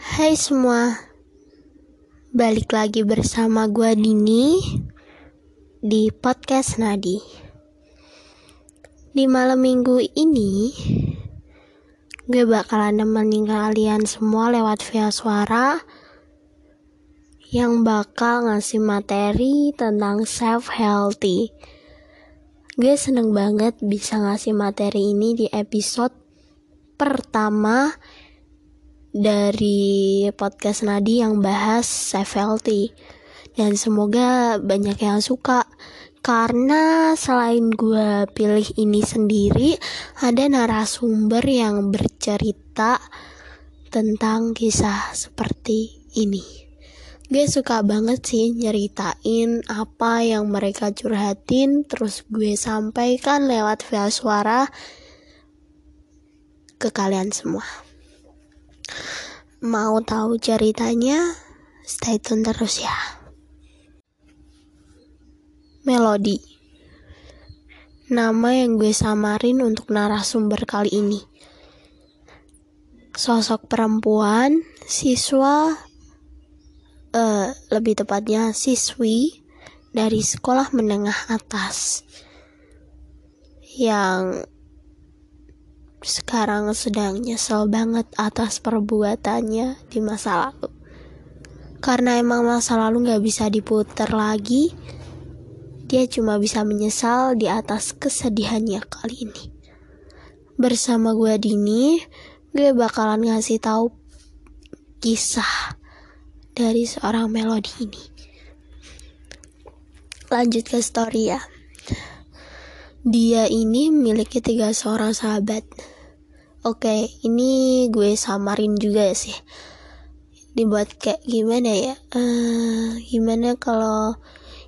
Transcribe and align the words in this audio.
Hai 0.00 0.32
semua, 0.32 0.96
balik 2.32 2.72
lagi 2.72 3.04
bersama 3.04 3.68
gue 3.68 3.92
Dini 3.92 4.56
di 5.84 6.08
podcast 6.08 6.80
Nadi. 6.80 7.20
Di 9.12 9.28
malam 9.28 9.60
minggu 9.60 10.00
ini, 10.16 10.72
gue 12.24 12.44
bakalan 12.48 13.04
nemenin 13.04 13.44
kalian 13.44 14.08
semua 14.08 14.48
lewat 14.48 14.80
via 14.88 15.12
suara 15.12 15.84
yang 17.52 17.84
bakal 17.84 18.48
ngasih 18.48 18.80
materi 18.80 19.76
tentang 19.76 20.24
self 20.24 20.72
healthy. 20.72 21.52
Gue 22.72 22.96
seneng 22.96 23.36
banget 23.36 23.76
bisa 23.84 24.16
ngasih 24.16 24.56
materi 24.56 25.12
ini 25.12 25.36
di 25.36 25.46
episode 25.52 26.16
pertama 26.96 27.92
dari 29.10 30.22
podcast 30.38 30.86
Nadi 30.86 31.18
yang 31.18 31.42
bahas 31.42 31.86
healthy 32.14 32.94
dan 33.58 33.74
semoga 33.74 34.58
banyak 34.62 34.98
yang 35.02 35.18
suka. 35.18 35.66
Karena 36.20 37.16
selain 37.16 37.72
gue 37.72 38.28
pilih 38.36 38.66
ini 38.76 39.00
sendiri 39.00 39.70
ada 40.20 40.44
narasumber 40.52 41.40
yang 41.40 41.88
bercerita 41.88 43.00
tentang 43.88 44.52
kisah 44.52 45.16
seperti 45.16 46.12
ini. 46.20 46.44
Gue 47.30 47.48
suka 47.48 47.80
banget 47.80 48.20
sih 48.26 48.52
nyeritain 48.52 49.64
apa 49.70 50.20
yang 50.20 50.50
mereka 50.52 50.92
curhatin 50.92 51.88
terus 51.88 52.26
gue 52.28 52.52
sampaikan 52.52 53.48
lewat 53.48 53.80
via 53.86 54.12
suara 54.12 54.68
ke 56.76 56.90
kalian 56.92 57.32
semua 57.32 57.89
Mau 59.60 60.00
tahu 60.00 60.40
ceritanya? 60.40 61.20
Stay 61.84 62.16
tune 62.22 62.46
terus 62.46 62.80
ya. 62.80 62.96
Melodi 65.84 66.50
Nama 68.10 68.66
yang 68.66 68.74
gue 68.74 68.90
samarin 68.90 69.62
untuk 69.62 69.94
narasumber 69.94 70.66
kali 70.66 70.90
ini. 70.90 71.22
Sosok 73.14 73.70
perempuan, 73.70 74.66
siswa, 74.82 75.78
uh, 77.14 77.48
lebih 77.70 78.02
tepatnya 78.02 78.50
siswi 78.50 79.46
dari 79.94 80.26
sekolah 80.26 80.74
menengah 80.74 81.30
atas 81.30 82.02
yang 83.78 84.42
sekarang 86.00 86.72
sedang 86.72 87.20
nyesel 87.20 87.68
banget 87.68 88.08
atas 88.16 88.56
perbuatannya 88.64 89.76
di 89.92 89.98
masa 90.00 90.48
lalu. 90.48 90.72
Karena 91.80 92.16
emang 92.20 92.44
masa 92.44 92.76
lalu 92.76 93.08
gak 93.08 93.24
bisa 93.24 93.48
diputar 93.48 94.12
lagi, 94.12 94.72
dia 95.88 96.04
cuma 96.08 96.36
bisa 96.40 96.64
menyesal 96.64 97.36
di 97.36 97.48
atas 97.48 97.96
kesedihannya 97.96 98.80
kali 98.84 99.28
ini. 99.28 99.44
Bersama 100.60 101.16
gue 101.16 101.40
Dini, 101.40 102.00
gue 102.52 102.76
bakalan 102.76 103.24
ngasih 103.32 103.60
tahu 103.60 103.92
kisah 105.00 105.76
dari 106.52 106.84
seorang 106.84 107.32
melodi 107.32 107.72
ini. 107.80 108.04
Lanjut 110.28 110.68
ke 110.68 110.78
story 110.78 111.32
ya. 111.32 111.40
Dia 113.00 113.48
ini 113.48 113.88
memiliki 113.88 114.44
tiga 114.44 114.76
seorang 114.76 115.16
sahabat. 115.16 115.64
Oke, 116.68 117.08
ini 117.24 117.88
gue 117.88 118.12
samarin 118.12 118.76
juga 118.76 119.08
sih. 119.16 119.32
Dibuat 120.52 121.00
kayak 121.00 121.24
gimana 121.24 121.72
ya? 121.72 121.94
Uh, 122.12 123.00
gimana 123.08 123.56
kalau 123.56 124.20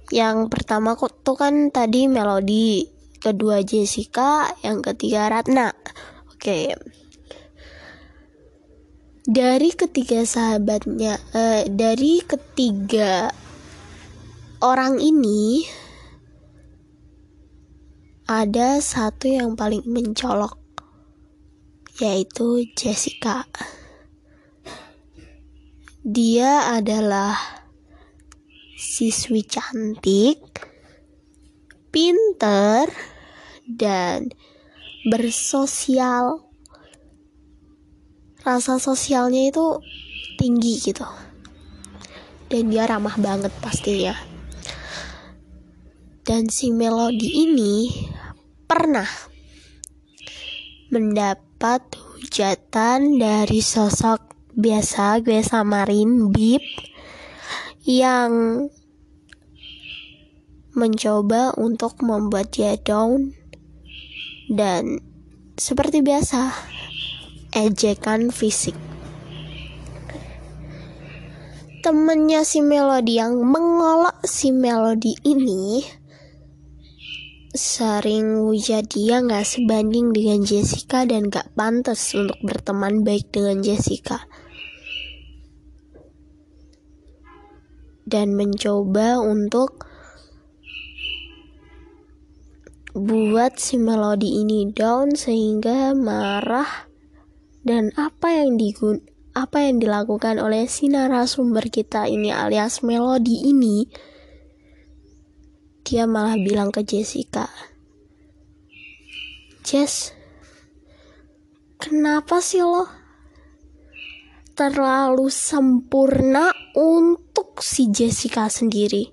yang 0.09 0.49
pertama 0.49 0.97
kok 0.97 1.21
tuh 1.21 1.37
kan 1.37 1.69
tadi 1.69 2.09
melodi, 2.09 2.89
kedua 3.21 3.61
Jessica, 3.61 4.49
yang 4.65 4.81
ketiga 4.81 5.29
Ratna. 5.29 5.77
Oke. 6.33 6.73
Dari 9.29 9.71
ketiga 9.77 10.25
sahabatnya, 10.25 11.21
uh, 11.37 11.69
dari 11.69 12.25
ketiga 12.25 13.29
orang 14.65 15.05
ini 15.05 15.69
ada 18.41 18.81
satu 18.81 19.29
yang 19.29 19.53
paling 19.53 19.85
mencolok 19.85 20.57
yaitu 22.01 22.65
Jessica. 22.73 23.45
Dia 26.01 26.73
adalah 26.73 27.37
siswi 28.75 29.45
cantik, 29.45 30.41
pinter, 31.93 32.89
dan 33.69 34.33
bersosial. 35.07 36.43
Rasa 38.43 38.83
sosialnya 38.83 39.53
itu 39.53 39.79
tinggi 40.41 40.83
gitu. 40.83 41.07
Dan 42.51 42.73
dia 42.73 42.89
ramah 42.89 43.15
banget 43.21 43.55
pastinya. 43.63 44.17
Dan 46.27 46.51
si 46.51 46.75
Melody 46.75 47.47
ini 47.47 47.87
pernah 48.73 49.13
mendapat 50.89 51.93
hujatan 51.93 53.21
dari 53.21 53.61
sosok 53.61 54.33
biasa 54.57 55.21
gue 55.21 55.45
samarin 55.45 56.33
Bib 56.33 56.65
yang 57.85 58.33
mencoba 60.73 61.53
untuk 61.61 62.01
membuat 62.01 62.57
dia 62.57 62.81
down 62.81 63.37
dan 64.49 65.05
seperti 65.61 66.01
biasa 66.01 66.57
ejekan 67.53 68.33
fisik. 68.33 68.73
Temennya 71.85 72.41
si 72.49 72.65
Melody 72.65 73.21
yang 73.21 73.37
mengolok 73.37 74.25
si 74.25 74.49
Melody 74.49 75.13
ini 75.29 75.85
sering 77.53 78.49
hujat 78.49 78.89
dia 78.89 79.21
nggak 79.21 79.45
sebanding 79.45 80.17
dengan 80.17 80.41
Jessica 80.41 81.05
dan 81.05 81.29
gak 81.29 81.53
pantas 81.53 82.17
untuk 82.17 82.41
berteman 82.41 83.05
baik 83.05 83.29
dengan 83.29 83.61
Jessica. 83.61 84.25
Dan 88.09 88.37
mencoba 88.41 89.21
untuk 89.21 89.85
buat 92.93 93.57
si 93.57 93.81
melodi 93.81 94.41
ini 94.45 94.69
down 94.69 95.17
sehingga 95.17 95.97
marah 95.97 96.89
dan 97.65 97.89
apa 97.97 98.37
yang 98.37 98.61
digun 98.61 99.01
apa 99.33 99.65
yang 99.65 99.81
dilakukan 99.81 100.37
oleh 100.37 100.69
si 100.69 100.93
narasumber 100.93 101.73
kita 101.73 102.05
ini 102.05 102.29
alias 102.29 102.85
melodi 102.85 103.49
ini 103.49 103.89
dia 105.83 106.07
malah 106.07 106.39
bilang 106.39 106.71
ke 106.71 106.87
Jessica, 106.87 107.51
Jess, 109.67 110.15
kenapa 111.79 112.39
sih 112.39 112.63
lo 112.63 112.87
terlalu 114.55 115.27
sempurna 115.27 116.55
untuk 116.79 117.63
si 117.63 117.91
Jessica 117.91 118.47
sendiri? 118.47 119.11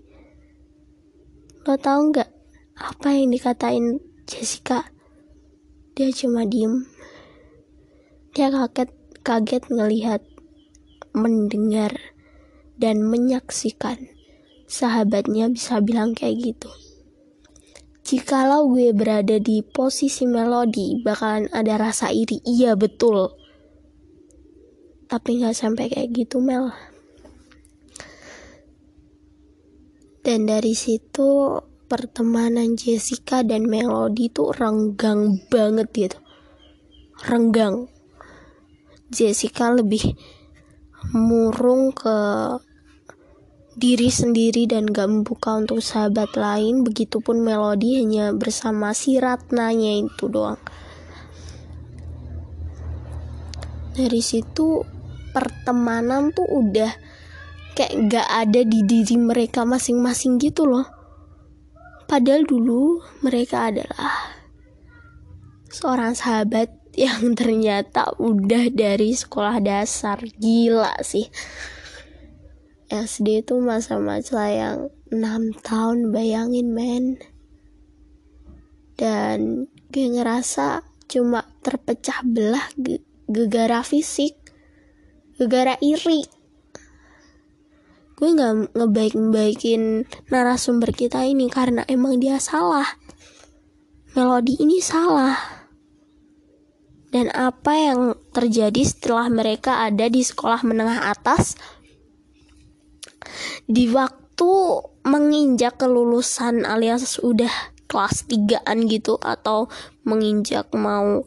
Lo 1.66 1.78
tau 1.78 2.02
nggak 2.06 2.30
apa 2.78 3.07
yang 3.13 3.34
dikatain 3.34 4.01
Jessica? 4.30 4.90
Dia 5.97 6.09
cuma 6.13 6.46
diem. 6.46 6.86
Dia 8.34 8.53
kaget 8.53 8.90
kaget 9.25 9.63
ngelihat, 9.74 10.22
mendengar, 11.18 11.98
dan 12.77 13.06
menyaksikan 13.06 14.19
sahabatnya 14.69 15.50
bisa 15.50 15.81
bilang 15.81 16.13
kayak 16.13 16.54
gitu. 16.54 16.69
Jikalau 18.06 18.69
gue 18.69 18.94
berada 18.94 19.42
di 19.42 19.66
posisi 19.66 20.30
melodi, 20.30 21.01
bakalan 21.01 21.50
ada 21.50 21.77
rasa 21.77 22.13
iri. 22.13 22.42
Iya 22.45 22.77
betul. 22.77 23.33
Tapi 25.10 25.42
gak 25.42 25.57
sampai 25.57 25.89
kayak 25.89 26.10
gitu 26.13 26.38
Mel. 26.38 26.69
Dan 30.21 30.45
dari 30.45 30.77
situ 30.77 31.57
pertemanan 31.89 32.77
Jessica 32.77 33.42
dan 33.42 33.65
Melody 33.65 34.30
tuh 34.30 34.54
renggang 34.54 35.42
banget 35.50 35.89
gitu. 35.89 36.19
Renggang. 37.25 37.89
Jessica 39.10 39.74
lebih 39.74 40.13
murung 41.18 41.89
ke 41.89 42.18
diri 43.80 44.12
sendiri 44.12 44.68
dan 44.68 44.92
gak 44.92 45.08
membuka 45.08 45.56
untuk 45.56 45.80
sahabat 45.80 46.36
lain 46.36 46.84
begitupun 46.84 47.40
melodi 47.40 47.96
hanya 47.96 48.36
bersama 48.36 48.92
si 48.92 49.16
Ratnanya 49.16 50.04
itu 50.04 50.28
doang. 50.28 50.60
Dari 53.96 54.20
situ 54.20 54.84
pertemanan 55.31 56.36
tuh 56.36 56.44
udah 56.46 56.92
kayak 57.80 58.12
gak 58.12 58.28
ada 58.28 58.62
di 58.68 58.84
diri 58.84 59.16
mereka 59.16 59.64
masing-masing 59.64 60.36
gitu 60.44 60.68
loh. 60.68 60.86
Padahal 62.04 62.44
dulu 62.44 63.00
mereka 63.24 63.72
adalah 63.72 64.36
seorang 65.72 66.20
sahabat 66.20 66.75
yang 67.00 67.32
ternyata 67.40 68.12
udah 68.20 68.68
dari 68.75 69.16
sekolah 69.16 69.64
dasar. 69.64 70.20
Gila 70.36 71.00
sih 71.00 71.32
SD 72.89 73.45
itu 73.45 73.62
masa-masa 73.62 74.50
yang 74.50 74.89
6 75.13 75.62
tahun 75.62 76.09
bayangin 76.09 76.74
men. 76.74 77.21
Dan 78.97 79.69
gue 79.94 80.06
ngerasa 80.09 80.83
cuma 81.09 81.45
terpecah 81.62 82.25
belah 82.25 82.65
gegara 83.30 83.86
fisik 83.86 84.38
gegara 85.39 85.80
iri. 85.80 86.27
Gue 88.19 88.36
nggak 88.36 88.75
ngebaik-baikin 88.75 90.03
narasumber 90.27 90.91
kita 90.91 91.24
ini 91.24 91.47
karena 91.47 91.88
emang 91.88 92.19
dia 92.19 92.36
salah. 92.36 93.00
Melodi 94.12 94.59
ini 94.59 94.83
salah. 94.83 95.39
Dan 97.09 97.31
apa 97.31 97.74
yang 97.74 98.19
terjadi 98.36 98.83
setelah 98.83 99.31
mereka 99.31 99.88
ada 99.88 100.12
di 100.12 100.19
sekolah 100.19 100.62
menengah 100.68 101.09
atas 101.09 101.56
di 103.69 103.86
waktu 103.94 104.51
menginjak 105.06 105.77
kelulusan 105.77 106.66
alias 106.66 107.21
udah 107.21 107.54
kelas 107.86 108.25
3an 108.25 108.89
gitu 108.89 109.21
atau 109.21 109.69
menginjak 110.01 110.74
mau 110.74 111.21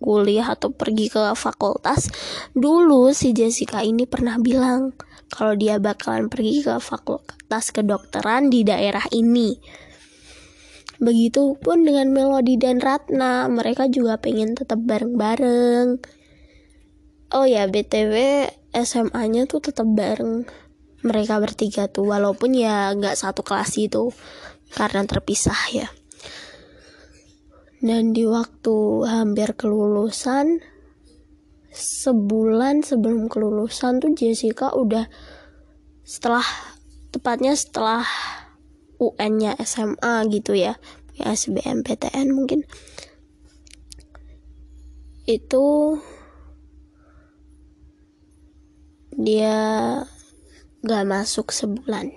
kuliah 0.00 0.44
atau 0.52 0.72
pergi 0.72 1.08
ke 1.08 1.32
fakultas 1.36 2.12
dulu 2.52 3.12
si 3.16 3.32
Jessica 3.32 3.80
ini 3.80 4.04
pernah 4.04 4.36
bilang 4.36 4.92
kalau 5.32 5.56
dia 5.56 5.80
bakalan 5.80 6.28
pergi 6.28 6.64
ke 6.64 6.76
fakultas 6.80 7.72
kedokteran 7.72 8.52
di 8.52 8.60
daerah 8.60 9.04
ini 9.12 9.56
Begitupun 11.00 11.88
dengan 11.88 12.12
Melody 12.12 12.60
dan 12.60 12.76
Ratna, 12.76 13.48
mereka 13.48 13.88
juga 13.88 14.20
pengen 14.20 14.52
tetap 14.52 14.84
bareng-bareng. 14.84 15.96
Oh 17.32 17.48
ya, 17.48 17.64
BTW 17.64 18.44
SMA-nya 18.76 19.48
tuh 19.48 19.64
tetap 19.64 19.88
bareng 19.88 20.44
mereka 21.00 21.40
bertiga 21.40 21.88
tuh, 21.88 22.08
walaupun 22.08 22.52
ya 22.56 22.92
nggak 22.92 23.16
satu 23.16 23.40
kelas 23.40 23.76
itu 23.80 24.12
karena 24.72 25.04
terpisah 25.08 25.60
ya. 25.72 25.88
Dan 27.80 28.12
di 28.12 28.28
waktu 28.28 29.08
hampir 29.08 29.56
kelulusan, 29.56 30.60
sebulan 31.72 32.84
sebelum 32.84 33.30
kelulusan 33.30 34.02
tuh 34.02 34.12
Jessica 34.12 34.76
udah 34.76 35.08
setelah 36.04 36.44
tepatnya 37.14 37.54
setelah 37.54 38.04
UN-nya 39.00 39.56
SMA 39.62 40.26
gitu 40.28 40.52
ya 40.58 40.76
ya 41.16 41.32
SBMPTN 41.32 42.34
mungkin 42.34 42.66
itu 45.30 45.96
dia 49.14 49.58
gak 50.80 51.04
masuk 51.04 51.52
sebulan. 51.52 52.08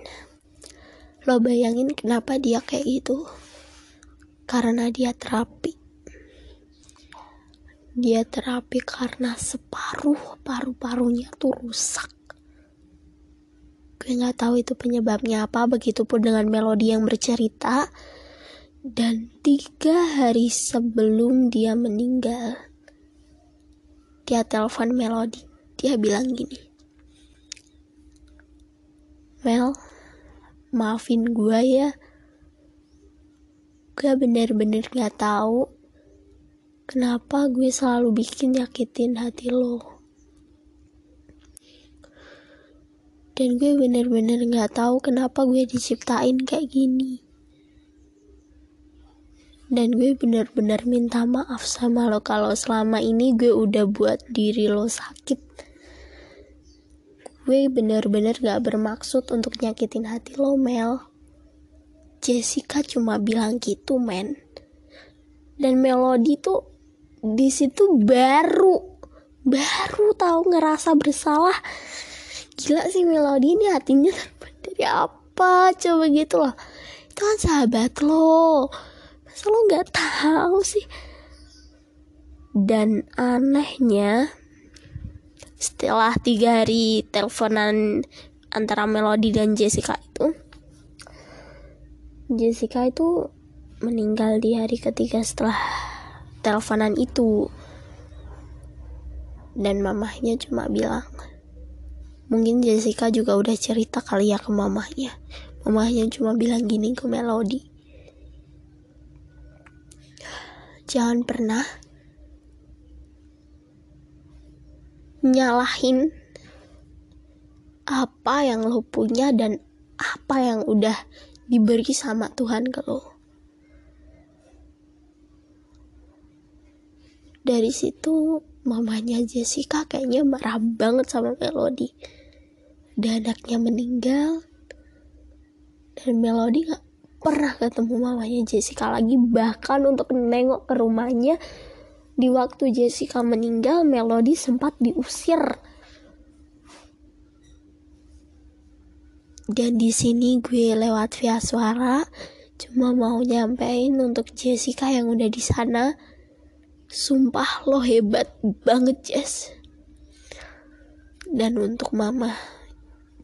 Lo 1.28 1.40
bayangin 1.44 1.92
kenapa 1.92 2.40
dia 2.40 2.64
kayak 2.64 2.88
gitu? 2.88 3.28
Karena 4.48 4.88
dia 4.88 5.12
terapi. 5.12 5.76
Dia 7.94 8.24
terapi 8.24 8.80
karena 8.80 9.36
separuh 9.36 10.40
paru-parunya 10.48 11.28
tuh 11.36 11.52
rusak. 11.60 12.08
Gue 14.00 14.20
nggak 14.20 14.36
tahu 14.36 14.60
itu 14.60 14.76
penyebabnya 14.76 15.48
apa 15.48 15.68
begitupun 15.68 16.24
dengan 16.24 16.48
melodi 16.48 16.92
yang 16.96 17.04
bercerita. 17.04 17.88
Dan 18.84 19.32
tiga 19.40 20.20
hari 20.20 20.52
sebelum 20.52 21.48
dia 21.48 21.72
meninggal 21.72 22.60
dia 24.28 24.44
telepon 24.44 24.92
melodi. 24.96 25.44
Dia 25.80 25.96
bilang 25.96 26.32
gini 26.32 26.73
Mel 29.44 29.76
maafin 30.72 31.36
gue 31.36 31.60
ya. 31.60 31.90
Gue 33.94 34.16
bener-bener 34.16 34.88
gak 34.88 35.20
tahu 35.20 35.68
kenapa 36.88 37.52
gue 37.52 37.68
selalu 37.68 38.24
bikin 38.24 38.56
nyakitin 38.56 39.20
hati 39.20 39.52
lo. 39.52 40.00
Dan 43.36 43.60
gue 43.60 43.76
bener-bener 43.76 44.48
gak 44.48 44.80
tahu 44.80 45.04
kenapa 45.04 45.44
gue 45.44 45.68
diciptain 45.68 46.40
kayak 46.48 46.72
gini. 46.72 47.20
Dan 49.68 49.92
gue 50.00 50.16
bener-bener 50.16 50.88
minta 50.88 51.28
maaf 51.28 51.68
sama 51.68 52.08
lo 52.08 52.24
kalau 52.24 52.56
selama 52.56 53.04
ini 53.04 53.36
gue 53.36 53.52
udah 53.52 53.92
buat 53.92 54.24
diri 54.32 54.72
lo 54.72 54.88
sakit 54.88 55.73
gue 57.44 57.68
bener-bener 57.68 58.40
gak 58.40 58.64
bermaksud 58.64 59.28
untuk 59.36 59.60
nyakitin 59.60 60.08
hati 60.08 60.40
lo 60.40 60.56
Mel. 60.56 61.14
Jessica 62.24 62.80
cuma 62.80 63.20
bilang 63.20 63.60
gitu 63.60 64.00
men. 64.00 64.40
Dan 65.60 65.84
Melody 65.84 66.40
tuh 66.40 66.64
di 67.20 67.52
situ 67.52 68.00
baru 68.00 68.80
baru 69.44 70.16
tahu 70.16 70.56
ngerasa 70.56 70.96
bersalah. 70.96 71.60
Gila 72.56 72.88
sih 72.88 73.04
melodi 73.04 73.60
ini 73.60 73.68
hatinya 73.68 74.16
dari 74.64 74.84
apa? 74.88 75.76
Coba 75.76 76.08
gitu 76.08 76.40
loh. 76.40 76.56
Itu 77.12 77.22
kan 77.28 77.38
sahabat 77.44 78.00
lo. 78.00 78.72
Masa 79.28 79.46
lo 79.52 79.60
nggak 79.68 79.88
tahu 79.92 80.64
sih? 80.64 80.86
Dan 82.56 83.04
anehnya 83.20 84.32
setelah 85.64 86.12
tiga 86.20 86.60
hari 86.60 87.08
teleponan 87.08 88.04
antara 88.52 88.84
Melody 88.84 89.32
dan 89.32 89.56
Jessica 89.56 89.96
itu 89.96 90.36
Jessica 92.28 92.84
itu 92.84 93.32
meninggal 93.80 94.44
di 94.44 94.60
hari 94.60 94.76
ketiga 94.76 95.24
setelah 95.24 95.56
teleponan 96.44 97.00
itu 97.00 97.48
dan 99.56 99.80
mamahnya 99.80 100.36
cuma 100.36 100.68
bilang 100.68 101.08
Mungkin 102.34 102.66
Jessica 102.66 103.14
juga 103.14 103.38
udah 103.38 103.54
cerita 103.54 104.02
kali 104.02 104.34
ya 104.34 104.42
ke 104.42 104.50
mamahnya. 104.50 105.14
Mamahnya 105.70 106.10
cuma 106.10 106.34
bilang 106.34 106.66
gini 106.66 106.98
ke 106.98 107.06
Melody. 107.06 107.62
Jangan 110.90 111.22
pernah 111.30 111.62
nyalahin 115.24 116.12
apa 117.88 118.44
yang 118.44 118.68
lo 118.68 118.84
punya 118.84 119.32
dan 119.32 119.60
apa 119.96 120.36
yang 120.40 120.60
udah 120.68 120.96
diberi 121.48 121.92
sama 121.96 122.32
Tuhan 122.32 122.68
ke 122.72 122.84
lo. 122.84 123.16
Dari 127.44 127.72
situ 127.76 128.40
mamanya 128.64 129.20
Jessica 129.28 129.84
kayaknya 129.84 130.24
marah 130.24 130.56
banget 130.60 131.12
sama 131.12 131.36
Melody 131.36 131.92
dan 132.96 133.28
anaknya 133.28 133.58
meninggal 133.60 134.32
dan 136.00 136.24
Melody 136.24 136.72
gak 136.72 136.84
pernah 137.20 137.52
ketemu 137.60 137.96
mamanya 138.00 138.40
Jessica 138.48 138.96
lagi 138.96 139.20
bahkan 139.20 139.84
untuk 139.84 140.16
nengok 140.16 140.72
ke 140.72 140.74
rumahnya 140.80 141.36
di 142.14 142.30
waktu 142.30 142.70
Jessica 142.70 143.26
meninggal 143.26 143.82
Melody 143.82 144.38
sempat 144.38 144.78
diusir. 144.78 145.42
Dan 149.50 149.76
di 149.76 149.92
sini 149.92 150.40
gue 150.40 150.72
lewat 150.78 151.20
via 151.20 151.38
suara 151.42 152.06
cuma 152.56 152.96
mau 152.96 153.20
nyampein 153.20 153.98
untuk 154.00 154.32
Jessica 154.32 154.88
yang 154.88 155.12
udah 155.12 155.28
di 155.28 155.42
sana. 155.44 155.98
Sumpah 156.88 157.66
lo 157.66 157.82
hebat 157.82 158.30
banget 158.64 158.98
Jess. 159.04 159.52
Dan 161.28 161.58
untuk 161.58 161.92
mama 161.98 162.38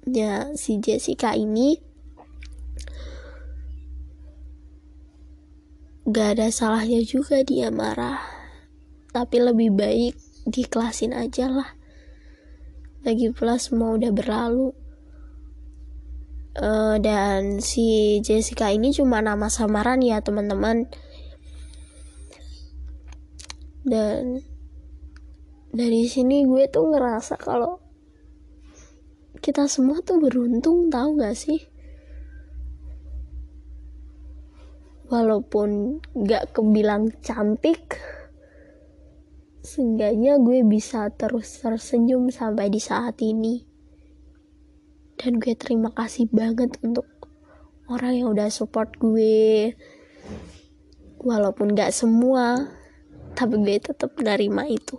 nya 0.10 0.58
si 0.58 0.82
Jessica 0.82 1.38
ini 1.38 1.78
gak 6.10 6.42
ada 6.42 6.50
salahnya 6.50 7.06
juga 7.06 7.46
dia 7.46 7.70
marah 7.70 8.39
tapi 9.10 9.42
lebih 9.42 9.74
baik 9.74 10.14
dikelasin 10.46 11.18
aja 11.18 11.50
lah. 11.50 11.70
Lagi 13.02 13.32
pula 13.32 13.56
semua 13.58 13.96
udah 13.96 14.12
berlalu. 14.12 14.76
Uh, 16.60 17.00
dan 17.00 17.64
si 17.64 18.20
Jessica 18.20 18.68
ini 18.68 18.92
cuma 18.92 19.24
nama 19.24 19.48
samaran 19.48 20.04
ya 20.04 20.20
teman-teman. 20.20 20.90
Dan 23.88 24.44
dari 25.72 26.04
sini 26.10 26.44
gue 26.44 26.68
tuh 26.68 26.92
ngerasa 26.92 27.40
kalau 27.40 27.80
kita 29.40 29.72
semua 29.72 30.04
tuh 30.04 30.20
beruntung 30.20 30.92
tahu 30.92 31.16
gak 31.16 31.38
sih? 31.40 31.64
Walaupun 35.08 36.04
gak 36.28 36.54
kebilang 36.54 37.10
cantik 37.24 37.98
seenggaknya 39.60 40.40
gue 40.40 40.64
bisa 40.64 41.12
terus 41.12 41.60
tersenyum 41.60 42.32
sampai 42.32 42.72
di 42.72 42.80
saat 42.80 43.20
ini. 43.20 43.68
Dan 45.20 45.44
gue 45.44 45.52
terima 45.56 45.92
kasih 45.92 46.32
banget 46.32 46.80
untuk 46.80 47.06
orang 47.92 48.24
yang 48.24 48.28
udah 48.32 48.48
support 48.48 48.96
gue. 48.96 49.76
Walaupun 51.20 51.76
gak 51.76 51.92
semua 51.92 52.72
tapi 53.36 53.60
gue 53.60 53.78
tetap 53.84 54.16
menerima 54.16 54.64
itu. 54.72 54.96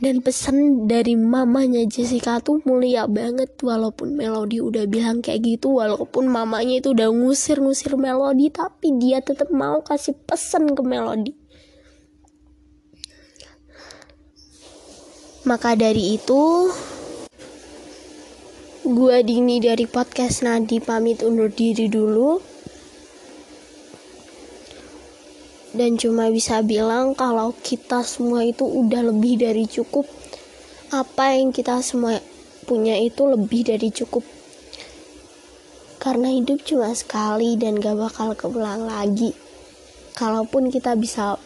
Dan 0.00 0.24
pesan 0.24 0.88
dari 0.88 1.12
mamanya 1.12 1.84
Jessica 1.84 2.40
tuh 2.40 2.64
mulia 2.64 3.04
banget 3.04 3.52
walaupun 3.60 4.16
Melody 4.16 4.64
udah 4.64 4.88
bilang 4.88 5.20
kayak 5.20 5.44
gitu 5.44 5.76
walaupun 5.76 6.24
mamanya 6.24 6.80
itu 6.80 6.96
udah 6.96 7.12
ngusir-ngusir 7.12 8.00
Melody 8.00 8.48
tapi 8.48 8.96
dia 8.96 9.20
tetap 9.20 9.52
mau 9.52 9.84
kasih 9.84 10.16
pesan 10.24 10.72
ke 10.72 10.80
Melody 10.80 11.39
maka 15.48 15.72
dari 15.72 16.20
itu 16.20 16.68
gue 18.84 19.16
Dini 19.24 19.56
dari 19.56 19.88
podcast 19.88 20.44
Nadi 20.44 20.84
pamit 20.84 21.24
undur 21.24 21.48
diri 21.48 21.88
dulu. 21.88 22.36
Dan 25.70 25.96
cuma 25.96 26.28
bisa 26.28 26.60
bilang 26.60 27.14
kalau 27.14 27.54
kita 27.56 28.02
semua 28.04 28.44
itu 28.44 28.66
udah 28.66 29.00
lebih 29.14 29.40
dari 29.40 29.64
cukup. 29.64 30.04
Apa 30.92 31.38
yang 31.38 31.54
kita 31.54 31.78
semua 31.80 32.18
punya 32.66 32.98
itu 32.98 33.24
lebih 33.24 33.70
dari 33.70 33.88
cukup. 33.88 34.26
Karena 36.02 36.28
hidup 36.34 36.66
cuma 36.66 36.90
sekali 36.92 37.54
dan 37.56 37.78
gak 37.78 37.96
bakal 37.96 38.34
keulang 38.34 38.84
lagi. 38.84 39.32
Kalaupun 40.18 40.68
kita 40.68 40.98
bisa 40.98 41.38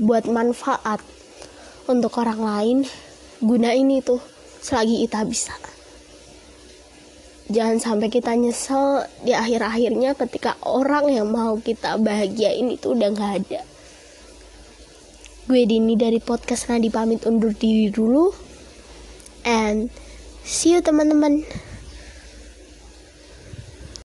buat 0.00 0.24
manfaat 0.26 1.15
untuk 1.86 2.18
orang 2.18 2.40
lain 2.42 2.78
gunain 3.42 3.88
itu 3.90 4.18
selagi 4.62 5.06
kita 5.06 5.22
bisa. 5.26 5.54
Jangan 7.46 7.78
sampai 7.78 8.10
kita 8.10 8.34
nyesel 8.34 9.06
di 9.22 9.30
akhir-akhirnya 9.30 10.18
ketika 10.18 10.58
orang 10.66 11.14
yang 11.14 11.30
mau 11.30 11.54
kita 11.62 11.94
bahagiain 11.94 12.66
itu 12.74 12.90
udah 12.90 13.14
gak 13.14 13.32
ada. 13.46 13.62
Gue 15.46 15.62
Dini 15.62 15.94
dari 15.94 16.18
podcast 16.18 16.66
Nadi 16.66 16.90
pamit 16.90 17.22
undur 17.22 17.54
diri 17.54 17.86
dulu. 17.86 18.34
And 19.46 19.94
see 20.42 20.74
you 20.74 20.82
teman-teman 20.82 21.46